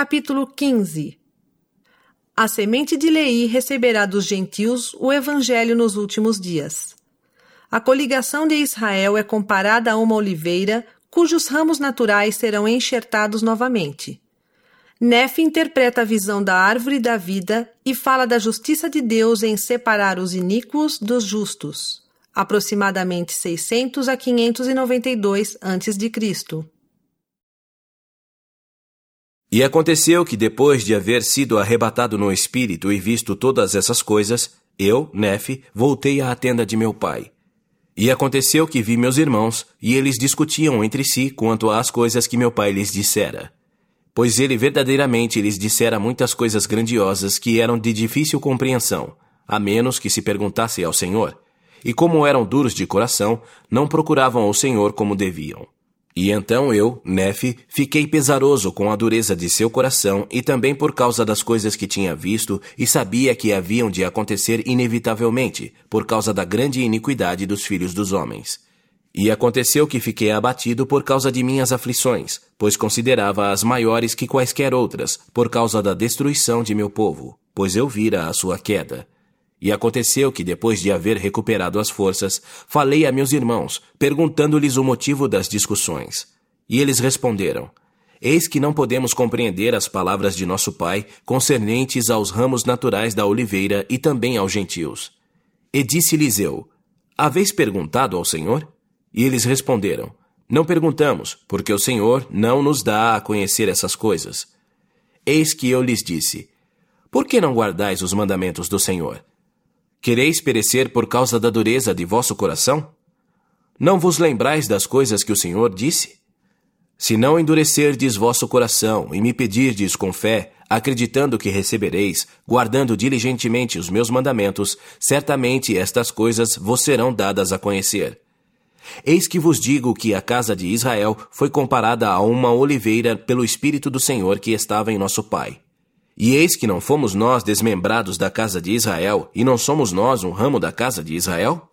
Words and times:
Capítulo 0.00 0.46
15 0.46 1.18
A 2.36 2.46
semente 2.46 2.96
de 2.96 3.10
Lei 3.10 3.46
receberá 3.46 4.06
dos 4.06 4.26
gentios 4.26 4.94
o 4.94 5.12
evangelho 5.12 5.74
nos 5.74 5.96
últimos 5.96 6.40
dias. 6.40 6.94
A 7.68 7.80
coligação 7.80 8.46
de 8.46 8.54
Israel 8.54 9.16
é 9.16 9.24
comparada 9.24 9.90
a 9.90 9.96
uma 9.96 10.14
oliveira 10.14 10.86
cujos 11.10 11.48
ramos 11.48 11.80
naturais 11.80 12.36
serão 12.36 12.68
enxertados 12.68 13.42
novamente. 13.42 14.22
Nefe 15.00 15.42
interpreta 15.42 16.02
a 16.02 16.04
visão 16.04 16.44
da 16.44 16.54
árvore 16.54 17.00
da 17.00 17.16
vida 17.16 17.68
e 17.84 17.92
fala 17.92 18.24
da 18.24 18.38
justiça 18.38 18.88
de 18.88 19.00
Deus 19.00 19.42
em 19.42 19.56
separar 19.56 20.20
os 20.20 20.32
iníquos 20.32 21.00
dos 21.00 21.24
justos, 21.24 22.04
aproximadamente 22.32 23.32
600 23.32 24.08
a 24.08 24.16
592 24.16 25.58
a.C. 25.60 26.68
E 29.50 29.62
aconteceu 29.62 30.24
que 30.24 30.36
depois 30.36 30.84
de 30.84 30.94
haver 30.94 31.22
sido 31.22 31.58
arrebatado 31.58 32.18
no 32.18 32.30
espírito 32.30 32.92
e 32.92 32.98
visto 32.98 33.34
todas 33.34 33.74
essas 33.74 34.02
coisas, 34.02 34.56
eu, 34.78 35.10
Nefe, 35.12 35.62
voltei 35.74 36.20
à 36.20 36.34
tenda 36.34 36.66
de 36.66 36.76
meu 36.76 36.92
pai. 36.92 37.30
E 37.96 38.10
aconteceu 38.10 38.66
que 38.66 38.82
vi 38.82 38.96
meus 38.96 39.16
irmãos, 39.16 39.66
e 39.80 39.94
eles 39.94 40.16
discutiam 40.18 40.84
entre 40.84 41.02
si 41.02 41.30
quanto 41.30 41.70
às 41.70 41.90
coisas 41.90 42.26
que 42.26 42.36
meu 42.36 42.50
pai 42.50 42.70
lhes 42.72 42.92
dissera 42.92 43.52
pois 44.18 44.40
ele 44.40 44.56
verdadeiramente 44.56 45.40
lhes 45.40 45.56
dissera 45.56 45.96
muitas 46.00 46.34
coisas 46.34 46.66
grandiosas 46.66 47.38
que 47.38 47.60
eram 47.60 47.78
de 47.78 47.92
difícil 47.92 48.40
compreensão, 48.40 49.14
a 49.46 49.60
menos 49.60 50.00
que 50.00 50.10
se 50.10 50.20
perguntasse 50.20 50.82
ao 50.82 50.92
Senhor. 50.92 51.38
E 51.84 51.94
como 51.94 52.26
eram 52.26 52.44
duros 52.44 52.74
de 52.74 52.84
coração, 52.84 53.40
não 53.70 53.86
procuravam 53.86 54.48
o 54.48 54.52
Senhor 54.52 54.92
como 54.92 55.14
deviam. 55.14 55.68
E 56.14 56.30
então 56.30 56.74
eu, 56.74 57.00
Nefe, 57.04 57.56
fiquei 57.68 58.06
pesaroso 58.06 58.72
com 58.72 58.90
a 58.90 58.96
dureza 58.96 59.36
de 59.36 59.48
seu 59.48 59.70
coração 59.70 60.26
e 60.30 60.42
também 60.42 60.74
por 60.74 60.92
causa 60.92 61.24
das 61.24 61.42
coisas 61.42 61.76
que 61.76 61.86
tinha 61.86 62.14
visto 62.14 62.60
e 62.76 62.86
sabia 62.86 63.34
que 63.36 63.52
haviam 63.52 63.90
de 63.90 64.04
acontecer 64.04 64.66
inevitavelmente, 64.66 65.72
por 65.88 66.04
causa 66.04 66.34
da 66.34 66.44
grande 66.44 66.82
iniquidade 66.82 67.46
dos 67.46 67.64
filhos 67.64 67.94
dos 67.94 68.12
homens. 68.12 68.58
E 69.14 69.30
aconteceu 69.30 69.86
que 69.86 70.00
fiquei 70.00 70.30
abatido 70.30 70.86
por 70.86 71.02
causa 71.02 71.32
de 71.32 71.42
minhas 71.42 71.72
aflições, 71.72 72.40
pois 72.56 72.76
considerava-as 72.76 73.62
maiores 73.62 74.14
que 74.14 74.26
quaisquer 74.26 74.74
outras, 74.74 75.18
por 75.32 75.48
causa 75.48 75.82
da 75.82 75.94
destruição 75.94 76.62
de 76.62 76.74
meu 76.74 76.90
povo, 76.90 77.38
pois 77.54 77.74
eu 77.74 77.88
vira 77.88 78.28
a 78.28 78.32
sua 78.32 78.58
queda. 78.58 79.06
E 79.60 79.72
aconteceu 79.72 80.30
que, 80.30 80.44
depois 80.44 80.80
de 80.80 80.92
haver 80.92 81.16
recuperado 81.16 81.80
as 81.80 81.90
forças, 81.90 82.40
falei 82.68 83.06
a 83.06 83.12
meus 83.12 83.32
irmãos, 83.32 83.82
perguntando-lhes 83.98 84.76
o 84.76 84.84
motivo 84.84 85.26
das 85.26 85.48
discussões. 85.48 86.28
E 86.68 86.80
eles 86.80 87.00
responderam: 87.00 87.70
Eis 88.20 88.46
que 88.46 88.60
não 88.60 88.72
podemos 88.72 89.12
compreender 89.12 89.74
as 89.74 89.88
palavras 89.88 90.36
de 90.36 90.44
nosso 90.44 90.72
Pai 90.72 91.06
concernentes 91.24 92.10
aos 92.10 92.30
ramos 92.30 92.64
naturais 92.64 93.14
da 93.14 93.26
oliveira 93.26 93.86
e 93.88 93.98
também 93.98 94.36
aos 94.36 94.52
gentios. 94.52 95.12
E 95.72 95.82
disse-lhes 95.82 96.38
eu: 96.38 96.68
Haveis 97.16 97.52
perguntado 97.52 98.16
ao 98.16 98.24
Senhor? 98.24 98.66
E 99.12 99.24
eles 99.24 99.44
responderam: 99.44 100.14
Não 100.48 100.64
perguntamos, 100.64 101.36
porque 101.48 101.72
o 101.72 101.78
Senhor 101.78 102.26
não 102.30 102.62
nos 102.62 102.82
dá 102.82 103.16
a 103.16 103.20
conhecer 103.20 103.68
essas 103.68 103.96
coisas. 103.96 104.46
Eis 105.26 105.52
que 105.52 105.68
eu 105.68 105.82
lhes 105.82 106.00
disse: 106.04 106.48
Por 107.10 107.26
que 107.26 107.40
não 107.40 107.54
guardais 107.54 108.02
os 108.02 108.12
mandamentos 108.12 108.68
do 108.68 108.78
Senhor? 108.78 109.24
Quereis 110.00 110.40
perecer 110.40 110.90
por 110.90 111.06
causa 111.06 111.40
da 111.40 111.50
dureza 111.50 111.94
de 111.94 112.04
vosso 112.04 112.34
coração? 112.36 112.90
Não 113.78 113.98
vos 113.98 114.18
lembrais 114.18 114.68
das 114.68 114.86
coisas 114.86 115.24
que 115.24 115.32
o 115.32 115.36
Senhor 115.36 115.74
disse? 115.74 116.18
Se 116.96 117.16
não 117.16 117.38
endurecerdes 117.38 118.16
vosso 118.16 118.48
coração 118.48 119.10
e 119.12 119.20
me 119.20 119.32
pedirdes 119.32 119.94
com 119.94 120.12
fé, 120.12 120.52
acreditando 120.68 121.38
que 121.38 121.48
recebereis, 121.48 122.26
guardando 122.46 122.96
diligentemente 122.96 123.78
os 123.78 123.88
meus 123.88 124.10
mandamentos, 124.10 124.76
certamente 125.00 125.76
estas 125.76 126.10
coisas 126.10 126.56
vos 126.56 126.82
serão 126.82 127.12
dadas 127.12 127.52
a 127.52 127.58
conhecer. 127.58 128.20
Eis 129.04 129.28
que 129.28 129.38
vos 129.38 129.60
digo 129.60 129.94
que 129.94 130.14
a 130.14 130.20
casa 130.20 130.54
de 130.54 130.66
Israel 130.66 131.16
foi 131.30 131.50
comparada 131.50 132.08
a 132.08 132.20
uma 132.20 132.52
oliveira 132.52 133.16
pelo 133.16 133.44
Espírito 133.44 133.90
do 133.90 134.00
Senhor 134.00 134.38
que 134.38 134.52
estava 134.52 134.92
em 134.92 134.98
nosso 134.98 135.22
Pai. 135.24 135.60
E 136.20 136.34
eis 136.34 136.56
que 136.56 136.66
não 136.66 136.80
fomos 136.80 137.14
nós 137.14 137.44
desmembrados 137.44 138.18
da 138.18 138.28
casa 138.28 138.60
de 138.60 138.72
Israel, 138.72 139.30
e 139.32 139.44
não 139.44 139.56
somos 139.56 139.92
nós 139.92 140.24
um 140.24 140.32
ramo 140.32 140.58
da 140.58 140.72
casa 140.72 141.04
de 141.04 141.14
Israel? 141.14 141.70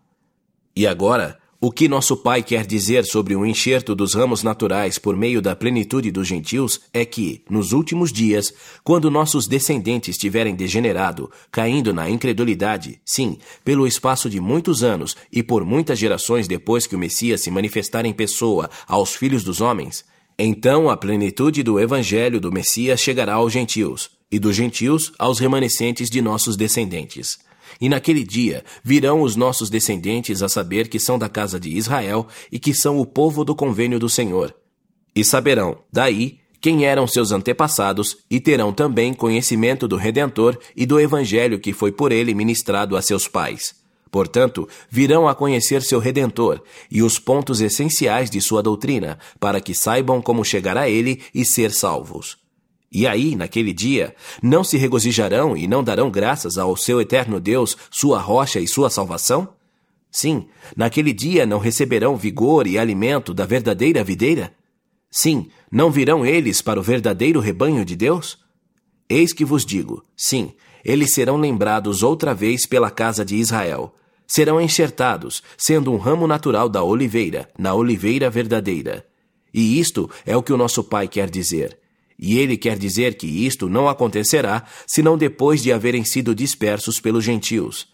E 0.76 0.86
agora, 0.86 1.40
o 1.60 1.72
que 1.72 1.88
nosso 1.88 2.16
Pai 2.16 2.44
quer 2.44 2.64
dizer 2.64 3.06
sobre 3.06 3.36
o 3.36 3.44
enxerto 3.44 3.96
dos 3.96 4.14
ramos 4.14 4.44
naturais 4.44 5.00
por 5.00 5.18
meio 5.18 5.42
da 5.42 5.56
plenitude 5.56 6.12
dos 6.12 6.28
gentios 6.28 6.80
é 6.94 7.04
que, 7.04 7.44
nos 7.50 7.72
últimos 7.72 8.14
dias, 8.14 8.54
quando 8.84 9.10
nossos 9.10 9.48
descendentes 9.48 10.16
tiverem 10.16 10.54
degenerado, 10.54 11.32
caindo 11.52 11.92
na 11.92 12.08
incredulidade, 12.08 13.02
sim, 13.04 13.40
pelo 13.64 13.88
espaço 13.88 14.30
de 14.30 14.40
muitos 14.40 14.84
anos 14.84 15.18
e 15.32 15.42
por 15.42 15.66
muitas 15.66 15.98
gerações 15.98 16.48
depois 16.48 16.86
que 16.86 16.96
o 16.96 17.00
Messias 17.00 17.42
se 17.42 17.50
manifestar 17.50 18.06
em 18.06 18.14
pessoa 18.14 18.70
aos 18.88 19.16
filhos 19.16 19.44
dos 19.44 19.60
homens, 19.60 20.06
então 20.38 20.90
a 20.90 20.98
plenitude 20.98 21.64
do 21.64 21.80
evangelho 21.80 22.42
do 22.42 22.52
Messias 22.52 23.00
chegará 23.00 23.36
aos 23.36 23.54
gentios, 23.54 24.10
e 24.32 24.38
dos 24.38 24.56
gentios 24.56 25.14
aos 25.18 25.40
remanescentes 25.40 26.10
de 26.10 26.22
nossos 26.22 26.58
descendentes. 26.58 27.40
E 27.80 27.90
naquele 27.90 28.24
dia 28.24 28.64
virão 28.84 29.22
os 29.22 29.36
nossos 29.36 29.70
descendentes 29.70 30.42
a 30.42 30.50
saber 30.50 30.88
que 30.88 31.00
são 31.00 31.18
da 31.18 31.30
casa 31.30 31.60
de 31.60 31.70
Israel 31.70 32.28
e 32.52 32.60
que 32.60 32.74
são 32.74 33.00
o 33.00 33.06
povo 33.06 33.44
do 33.44 33.56
convênio 33.56 34.00
do 34.00 34.10
Senhor. 34.10 34.54
E 35.16 35.24
saberão, 35.24 35.78
daí, 35.92 36.40
quem 36.60 36.86
eram 36.86 37.08
seus 37.08 37.32
antepassados, 37.32 38.18
e 38.30 38.40
terão 38.40 38.74
também 38.74 39.14
conhecimento 39.14 39.88
do 39.88 39.96
Redentor 39.96 40.58
e 40.76 40.86
do 40.86 41.00
Evangelho 41.00 41.60
que 41.60 41.72
foi 41.72 41.92
por 41.92 42.12
ele 42.12 42.34
ministrado 42.34 42.98
a 42.98 43.02
seus 43.02 43.28
pais. 43.28 43.85
Portanto, 44.16 44.66
virão 44.90 45.28
a 45.28 45.36
conhecer 45.36 45.82
seu 45.82 46.00
Redentor 46.00 46.62
e 46.90 47.04
os 47.04 47.20
pontos 47.20 47.60
essenciais 47.60 48.30
de 48.30 48.40
sua 48.40 48.64
doutrina, 48.64 49.20
para 49.42 49.60
que 49.60 49.76
saibam 49.76 50.22
como 50.22 50.46
chegar 50.46 50.78
a 50.78 50.90
ele 50.90 51.22
e 51.34 51.44
ser 51.44 51.70
salvos. 51.70 52.38
E 52.90 53.06
aí, 53.06 53.36
naquele 53.36 53.74
dia, 53.74 54.16
não 54.42 54.64
se 54.64 54.78
regozijarão 54.78 55.58
e 55.58 55.68
não 55.68 55.84
darão 55.84 56.10
graças 56.10 56.58
ao 56.58 56.78
seu 56.78 57.02
eterno 57.02 57.42
Deus, 57.42 57.76
sua 57.92 58.18
rocha 58.18 58.58
e 58.58 58.70
sua 58.70 58.90
salvação? 58.90 59.50
Sim, 60.10 60.48
naquele 60.78 61.12
dia 61.12 61.46
não 61.46 61.60
receberão 61.60 62.16
vigor 62.16 62.68
e 62.68 62.78
alimento 62.78 63.34
da 63.34 63.46
verdadeira 63.46 64.02
videira? 64.02 64.56
Sim, 65.12 65.50
não 65.70 65.92
virão 65.92 66.26
eles 66.26 66.62
para 66.62 66.80
o 66.80 66.84
verdadeiro 66.84 67.42
rebanho 67.42 67.84
de 67.84 67.98
Deus? 67.98 68.38
Eis 69.10 69.34
que 69.34 69.44
vos 69.44 69.66
digo: 69.66 70.02
sim, 70.16 70.54
eles 70.86 71.14
serão 71.14 71.36
lembrados 71.36 72.02
outra 72.02 72.34
vez 72.34 72.66
pela 72.66 72.90
casa 72.90 73.26
de 73.26 73.36
Israel. 73.36 73.94
Serão 74.28 74.60
enxertados, 74.60 75.44
sendo 75.58 75.92
um 75.92 75.98
ramo 75.98 76.28
natural 76.28 76.68
da 76.68 76.84
oliveira, 76.84 77.50
na 77.58 77.74
oliveira 77.74 78.30
verdadeira. 78.30 79.06
E 79.54 79.80
isto 79.80 80.10
é 80.26 80.36
o 80.36 80.44
que 80.44 80.52
o 80.52 80.58
nosso 80.58 80.84
Pai 80.84 81.08
quer 81.08 81.30
dizer 81.30 81.78
e 82.18 82.40
ele 82.40 82.58
quer 82.58 82.78
dizer 82.78 83.18
que 83.18 83.28
isto 83.28 83.68
não 83.68 83.90
acontecerá 83.90 84.64
senão 84.88 85.18
depois 85.18 85.62
de 85.62 85.72
haverem 85.72 86.04
sido 86.04 86.34
dispersos 86.34 87.00
pelos 87.00 87.24
gentios. 87.24 87.88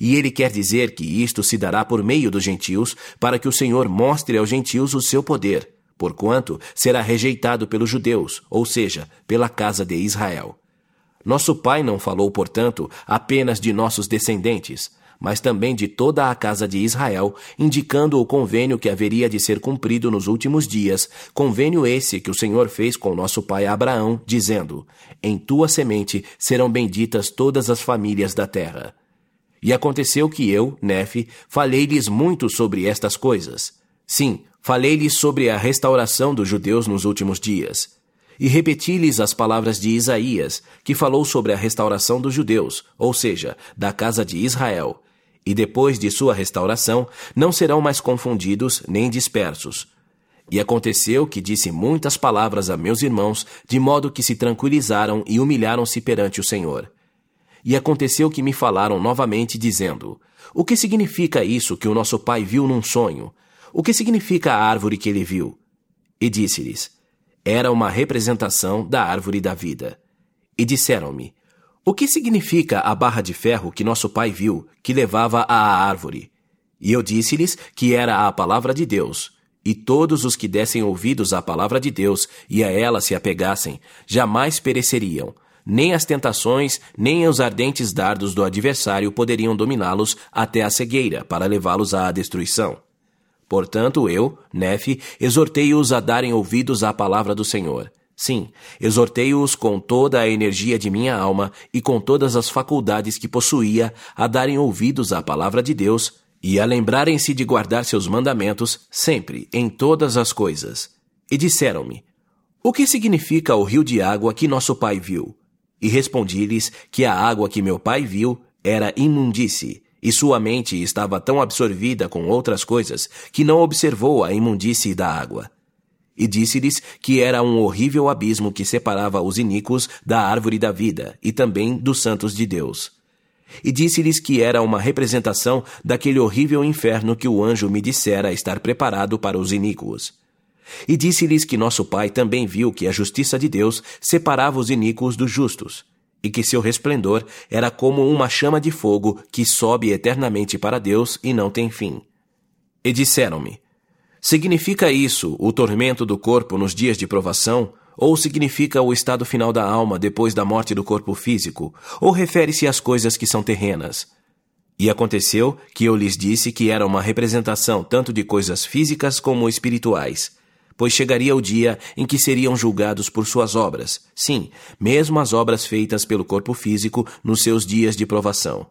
E 0.00 0.16
ele 0.16 0.30
quer 0.30 0.50
dizer 0.50 0.94
que 0.94 1.04
isto 1.04 1.42
se 1.42 1.56
dará 1.56 1.84
por 1.84 2.02
meio 2.02 2.30
dos 2.30 2.42
gentios, 2.42 2.94
para 3.18 3.38
que 3.38 3.48
o 3.48 3.52
Senhor 3.52 3.88
mostre 3.88 4.36
aos 4.36 4.48
gentios 4.48 4.94
o 4.94 5.00
seu 5.00 5.22
poder, 5.22 5.68
porquanto 5.96 6.60
será 6.74 7.00
rejeitado 7.00 7.66
pelos 7.66 7.88
judeus, 7.88 8.42
ou 8.50 8.66
seja, 8.66 9.08
pela 9.26 9.48
casa 9.48 9.86
de 9.86 9.94
Israel. 9.94 10.58
Nosso 11.24 11.54
Pai 11.54 11.82
não 11.82 11.98
falou, 11.98 12.30
portanto, 12.30 12.90
apenas 13.06 13.60
de 13.60 13.72
nossos 13.72 14.06
descendentes, 14.06 14.90
mas 15.20 15.40
também 15.40 15.74
de 15.74 15.88
toda 15.88 16.30
a 16.30 16.34
casa 16.34 16.68
de 16.68 16.78
Israel, 16.78 17.34
indicando 17.58 18.20
o 18.20 18.26
convênio 18.26 18.78
que 18.78 18.88
haveria 18.88 19.28
de 19.28 19.40
ser 19.40 19.58
cumprido 19.60 20.10
nos 20.10 20.26
últimos 20.26 20.66
dias, 20.66 21.08
convênio 21.34 21.86
esse 21.86 22.20
que 22.20 22.30
o 22.30 22.34
Senhor 22.34 22.68
fez 22.68 22.96
com 22.96 23.14
nosso 23.14 23.42
pai 23.42 23.66
Abraão, 23.66 24.20
dizendo: 24.24 24.86
Em 25.22 25.36
tua 25.36 25.68
semente 25.68 26.24
serão 26.38 26.70
benditas 26.70 27.30
todas 27.30 27.68
as 27.68 27.80
famílias 27.80 28.34
da 28.34 28.46
terra. 28.46 28.94
E 29.60 29.72
aconteceu 29.72 30.28
que 30.28 30.48
eu, 30.50 30.78
Nefe, 30.80 31.28
falei-lhes 31.48 32.08
muito 32.08 32.48
sobre 32.48 32.86
estas 32.86 33.16
coisas. 33.16 33.72
Sim, 34.06 34.44
falei-lhes 34.62 35.18
sobre 35.18 35.50
a 35.50 35.56
restauração 35.56 36.34
dos 36.34 36.48
judeus 36.48 36.86
nos 36.86 37.04
últimos 37.04 37.40
dias. 37.40 37.98
E 38.38 38.46
repeti-lhes 38.46 39.18
as 39.18 39.34
palavras 39.34 39.80
de 39.80 39.90
Isaías, 39.90 40.62
que 40.84 40.94
falou 40.94 41.24
sobre 41.24 41.52
a 41.52 41.56
restauração 41.56 42.20
dos 42.20 42.32
judeus, 42.32 42.84
ou 42.96 43.12
seja, 43.12 43.56
da 43.76 43.92
casa 43.92 44.24
de 44.24 44.38
Israel, 44.38 45.02
e 45.48 45.54
depois 45.54 45.98
de 45.98 46.10
sua 46.10 46.34
restauração, 46.34 47.08
não 47.34 47.50
serão 47.50 47.80
mais 47.80 48.02
confundidos 48.02 48.82
nem 48.86 49.08
dispersos. 49.08 49.88
E 50.50 50.60
aconteceu 50.60 51.26
que 51.26 51.40
disse 51.40 51.72
muitas 51.72 52.18
palavras 52.18 52.68
a 52.68 52.76
meus 52.76 53.00
irmãos, 53.00 53.46
de 53.66 53.80
modo 53.80 54.12
que 54.12 54.22
se 54.22 54.36
tranquilizaram 54.36 55.24
e 55.26 55.40
humilharam-se 55.40 56.02
perante 56.02 56.38
o 56.38 56.44
Senhor. 56.44 56.92
E 57.64 57.74
aconteceu 57.74 58.28
que 58.28 58.42
me 58.42 58.52
falaram 58.52 59.00
novamente, 59.00 59.56
dizendo: 59.56 60.20
O 60.52 60.66
que 60.66 60.76
significa 60.76 61.42
isso 61.42 61.78
que 61.78 61.88
o 61.88 61.94
nosso 61.94 62.18
pai 62.18 62.44
viu 62.44 62.68
num 62.68 62.82
sonho? 62.82 63.32
O 63.72 63.82
que 63.82 63.94
significa 63.94 64.52
a 64.52 64.62
árvore 64.62 64.98
que 64.98 65.08
ele 65.08 65.24
viu? 65.24 65.58
E 66.20 66.28
disse-lhes: 66.28 66.90
era 67.42 67.72
uma 67.72 67.88
representação 67.88 68.86
da 68.86 69.02
árvore 69.02 69.40
da 69.40 69.54
vida. 69.54 69.98
E 70.58 70.66
disseram-me: 70.66 71.32
O 71.88 71.94
que 71.94 72.06
significa 72.06 72.80
a 72.80 72.94
barra 72.94 73.22
de 73.22 73.32
ferro 73.32 73.72
que 73.72 73.82
nosso 73.82 74.10
pai 74.10 74.30
viu, 74.30 74.66
que 74.82 74.92
levava 74.92 75.46
à 75.48 75.88
árvore? 75.88 76.30
E 76.78 76.92
eu 76.92 77.02
disse-lhes 77.02 77.56
que 77.74 77.94
era 77.94 78.26
a 78.28 78.30
palavra 78.30 78.74
de 78.74 78.84
Deus. 78.84 79.32
E 79.64 79.74
todos 79.74 80.22
os 80.26 80.36
que 80.36 80.46
dessem 80.46 80.82
ouvidos 80.82 81.32
à 81.32 81.40
palavra 81.40 81.80
de 81.80 81.90
Deus 81.90 82.28
e 82.46 82.62
a 82.62 82.70
ela 82.70 83.00
se 83.00 83.14
apegassem, 83.14 83.80
jamais 84.06 84.60
pereceriam. 84.60 85.34
Nem 85.64 85.94
as 85.94 86.04
tentações, 86.04 86.78
nem 86.94 87.26
os 87.26 87.40
ardentes 87.40 87.90
dardos 87.90 88.34
do 88.34 88.44
adversário 88.44 89.10
poderiam 89.10 89.56
dominá-los 89.56 90.14
até 90.30 90.60
a 90.60 90.68
cegueira, 90.68 91.24
para 91.24 91.46
levá-los 91.46 91.94
à 91.94 92.12
destruição. 92.12 92.76
Portanto, 93.48 94.10
eu, 94.10 94.38
Nefe, 94.52 95.00
exortei-os 95.18 95.90
a 95.90 96.00
darem 96.00 96.34
ouvidos 96.34 96.84
à 96.84 96.92
palavra 96.92 97.34
do 97.34 97.46
Senhor. 97.46 97.90
Sim, 98.20 98.48
exortei-os 98.80 99.54
com 99.54 99.78
toda 99.78 100.18
a 100.18 100.28
energia 100.28 100.76
de 100.76 100.90
minha 100.90 101.14
alma 101.14 101.52
e 101.72 101.80
com 101.80 102.00
todas 102.00 102.34
as 102.34 102.50
faculdades 102.50 103.16
que 103.16 103.28
possuía 103.28 103.94
a 104.16 104.26
darem 104.26 104.58
ouvidos 104.58 105.12
à 105.12 105.22
palavra 105.22 105.62
de 105.62 105.72
Deus 105.72 106.14
e 106.42 106.58
a 106.58 106.64
lembrarem-se 106.64 107.32
de 107.32 107.44
guardar 107.44 107.84
seus 107.84 108.08
mandamentos 108.08 108.88
sempre, 108.90 109.48
em 109.52 109.68
todas 109.68 110.16
as 110.16 110.32
coisas. 110.32 110.90
E 111.30 111.36
disseram-me: 111.36 112.02
O 112.60 112.72
que 112.72 112.88
significa 112.88 113.54
o 113.54 113.62
rio 113.62 113.84
de 113.84 114.02
água 114.02 114.34
que 114.34 114.48
nosso 114.48 114.74
pai 114.74 114.98
viu? 114.98 115.36
E 115.80 115.86
respondi-lhes 115.86 116.72
que 116.90 117.04
a 117.04 117.14
água 117.14 117.48
que 117.48 117.62
meu 117.62 117.78
pai 117.78 118.04
viu 118.04 118.40
era 118.64 118.92
imundície 118.96 119.80
e 120.02 120.10
sua 120.10 120.40
mente 120.40 120.82
estava 120.82 121.20
tão 121.20 121.40
absorvida 121.40 122.08
com 122.08 122.26
outras 122.26 122.64
coisas 122.64 123.08
que 123.30 123.44
não 123.44 123.60
observou 123.60 124.24
a 124.24 124.32
imundície 124.32 124.92
da 124.92 125.06
água. 125.06 125.48
E 126.18 126.26
disse-lhes 126.26 126.82
que 127.00 127.20
era 127.20 127.42
um 127.44 127.60
horrível 127.60 128.08
abismo 128.08 128.50
que 128.50 128.64
separava 128.64 129.22
os 129.22 129.38
iníquos 129.38 129.88
da 130.04 130.20
árvore 130.20 130.58
da 130.58 130.72
vida 130.72 131.16
e 131.22 131.30
também 131.30 131.78
dos 131.78 132.02
santos 132.02 132.34
de 132.34 132.44
Deus. 132.44 132.90
E 133.62 133.70
disse-lhes 133.70 134.18
que 134.18 134.42
era 134.42 134.60
uma 134.60 134.80
representação 134.80 135.62
daquele 135.84 136.18
horrível 136.18 136.64
inferno 136.64 137.14
que 137.14 137.28
o 137.28 137.42
anjo 137.42 137.70
me 137.70 137.80
dissera 137.80 138.32
estar 138.32 138.58
preparado 138.58 139.18
para 139.18 139.38
os 139.38 139.52
iníquos. 139.52 140.12
E 140.86 140.96
disse-lhes 140.96 141.44
que 141.44 141.56
nosso 141.56 141.84
pai 141.84 142.10
também 142.10 142.46
viu 142.46 142.72
que 142.72 142.86
a 142.88 142.92
justiça 142.92 143.38
de 143.38 143.48
Deus 143.48 143.82
separava 144.00 144.58
os 144.58 144.70
iníquos 144.70 145.16
dos 145.16 145.30
justos, 145.30 145.84
e 146.22 146.28
que 146.28 146.42
seu 146.42 146.60
resplendor 146.60 147.24
era 147.48 147.70
como 147.70 148.06
uma 148.06 148.28
chama 148.28 148.60
de 148.60 148.70
fogo 148.70 149.22
que 149.30 149.46
sobe 149.46 149.92
eternamente 149.92 150.58
para 150.58 150.78
Deus 150.78 151.18
e 151.22 151.32
não 151.32 151.48
tem 151.48 151.70
fim. 151.70 152.02
E 152.84 152.92
disseram-me: 152.92 153.58
Significa 154.20 154.90
isso 154.90 155.36
o 155.38 155.52
tormento 155.52 156.04
do 156.04 156.18
corpo 156.18 156.58
nos 156.58 156.74
dias 156.74 156.96
de 156.96 157.06
provação? 157.06 157.72
Ou 157.96 158.16
significa 158.16 158.80
o 158.80 158.92
estado 158.92 159.24
final 159.24 159.52
da 159.52 159.64
alma 159.64 159.98
depois 159.98 160.34
da 160.34 160.44
morte 160.44 160.74
do 160.74 160.84
corpo 160.84 161.14
físico? 161.14 161.74
Ou 162.00 162.10
refere-se 162.10 162.66
às 162.66 162.80
coisas 162.80 163.16
que 163.16 163.26
são 163.26 163.42
terrenas? 163.42 164.06
E 164.78 164.88
aconteceu 164.88 165.56
que 165.74 165.84
eu 165.84 165.96
lhes 165.96 166.16
disse 166.16 166.52
que 166.52 166.70
era 166.70 166.86
uma 166.86 167.02
representação 167.02 167.82
tanto 167.82 168.12
de 168.12 168.22
coisas 168.22 168.64
físicas 168.64 169.18
como 169.18 169.48
espirituais 169.48 170.38
pois 170.78 170.92
chegaria 170.92 171.34
o 171.34 171.42
dia 171.42 171.76
em 171.96 172.06
que 172.06 172.18
seriam 172.18 172.56
julgados 172.56 173.10
por 173.10 173.26
suas 173.26 173.56
obras, 173.56 174.00
sim, 174.14 174.48
mesmo 174.78 175.18
as 175.18 175.32
obras 175.32 175.66
feitas 175.66 176.04
pelo 176.04 176.24
corpo 176.24 176.54
físico 176.54 177.04
nos 177.22 177.42
seus 177.42 177.66
dias 177.66 177.96
de 177.96 178.06
provação. 178.06 178.70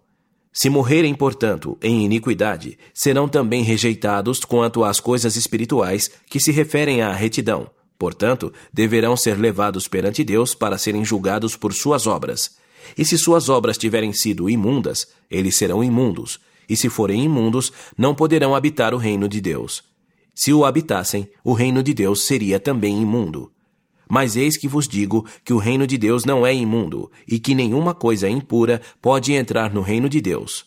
Se 0.59 0.71
morrerem, 0.71 1.13
portanto, 1.13 1.77
em 1.83 2.03
iniquidade, 2.03 2.79
serão 2.91 3.29
também 3.29 3.61
rejeitados 3.61 4.39
quanto 4.43 4.83
às 4.83 4.99
coisas 4.99 5.35
espirituais 5.35 6.09
que 6.27 6.39
se 6.39 6.51
referem 6.51 6.99
à 6.99 7.13
retidão. 7.13 7.69
Portanto, 7.95 8.51
deverão 8.73 9.15
ser 9.15 9.37
levados 9.37 9.87
perante 9.87 10.23
Deus 10.23 10.55
para 10.55 10.79
serem 10.79 11.05
julgados 11.05 11.55
por 11.55 11.73
suas 11.73 12.07
obras. 12.07 12.57
E 12.97 13.05
se 13.05 13.19
suas 13.19 13.49
obras 13.49 13.77
tiverem 13.77 14.11
sido 14.13 14.49
imundas, 14.49 15.07
eles 15.29 15.55
serão 15.55 15.83
imundos, 15.83 16.39
e 16.67 16.75
se 16.75 16.89
forem 16.89 17.23
imundos, 17.23 17.71
não 17.95 18.15
poderão 18.15 18.55
habitar 18.55 18.95
o 18.95 18.97
reino 18.97 19.29
de 19.29 19.39
Deus. 19.39 19.83
Se 20.33 20.51
o 20.51 20.65
habitassem, 20.65 21.29
o 21.43 21.53
reino 21.53 21.83
de 21.83 21.93
Deus 21.93 22.25
seria 22.25 22.59
também 22.59 22.99
imundo. 22.99 23.51
Mas 24.09 24.35
eis 24.35 24.57
que 24.57 24.67
vos 24.67 24.87
digo 24.87 25.25
que 25.43 25.53
o 25.53 25.57
reino 25.57 25.85
de 25.85 25.97
Deus 25.97 26.25
não 26.25 26.45
é 26.45 26.53
imundo, 26.53 27.11
e 27.27 27.39
que 27.39 27.55
nenhuma 27.55 27.93
coisa 27.93 28.29
impura 28.29 28.81
pode 29.01 29.33
entrar 29.33 29.73
no 29.73 29.81
reino 29.81 30.09
de 30.09 30.21
Deus. 30.21 30.65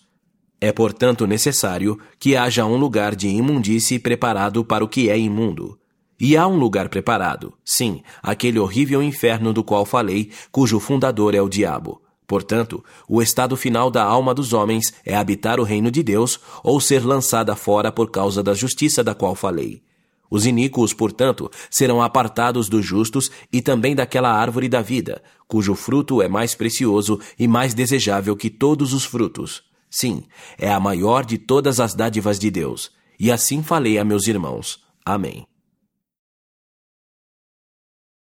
É, 0.60 0.70
portanto, 0.70 1.26
necessário 1.26 1.98
que 2.18 2.36
haja 2.36 2.66
um 2.66 2.76
lugar 2.76 3.16
de 3.16 3.28
imundície 3.28 3.98
preparado 3.98 4.62
para 4.62 4.84
o 4.84 4.88
que 4.88 5.08
é 5.08 5.18
imundo. 5.18 5.78
E 6.20 6.36
há 6.36 6.46
um 6.46 6.58
lugar 6.58 6.90
preparado, 6.90 7.54
sim, 7.64 8.02
aquele 8.22 8.58
horrível 8.58 9.02
inferno 9.02 9.54
do 9.54 9.64
qual 9.64 9.86
falei, 9.86 10.30
cujo 10.52 10.78
fundador 10.78 11.34
é 11.34 11.40
o 11.40 11.48
diabo. 11.48 12.02
Portanto, 12.26 12.84
o 13.08 13.22
estado 13.22 13.56
final 13.56 13.90
da 13.90 14.04
alma 14.04 14.34
dos 14.34 14.52
homens 14.52 14.92
é 15.04 15.16
habitar 15.16 15.58
o 15.58 15.64
reino 15.64 15.90
de 15.90 16.02
Deus 16.02 16.38
ou 16.62 16.78
ser 16.78 17.04
lançada 17.04 17.56
fora 17.56 17.90
por 17.90 18.10
causa 18.10 18.42
da 18.42 18.52
justiça 18.52 19.02
da 19.02 19.14
qual 19.14 19.34
falei. 19.34 19.82
Os 20.30 20.46
iníquos, 20.46 20.94
portanto, 20.94 21.50
serão 21.68 22.00
apartados 22.00 22.68
dos 22.68 22.86
justos 22.86 23.30
e 23.52 23.60
também 23.60 23.94
daquela 23.94 24.32
árvore 24.32 24.68
da 24.68 24.80
vida, 24.80 25.22
cujo 25.48 25.74
fruto 25.74 26.22
é 26.22 26.28
mais 26.28 26.54
precioso 26.54 27.18
e 27.38 27.48
mais 27.48 27.74
desejável 27.74 28.36
que 28.36 28.48
todos 28.48 28.92
os 28.92 29.04
frutos. 29.04 29.64
Sim, 29.90 30.22
é 30.56 30.72
a 30.72 30.78
maior 30.78 31.24
de 31.24 31.36
todas 31.36 31.80
as 31.80 31.94
dádivas 31.94 32.38
de 32.38 32.50
Deus. 32.50 32.92
E 33.18 33.30
assim 33.30 33.62
falei 33.62 33.98
a 33.98 34.04
meus 34.04 34.28
irmãos. 34.28 34.80
Amém. 35.04 35.46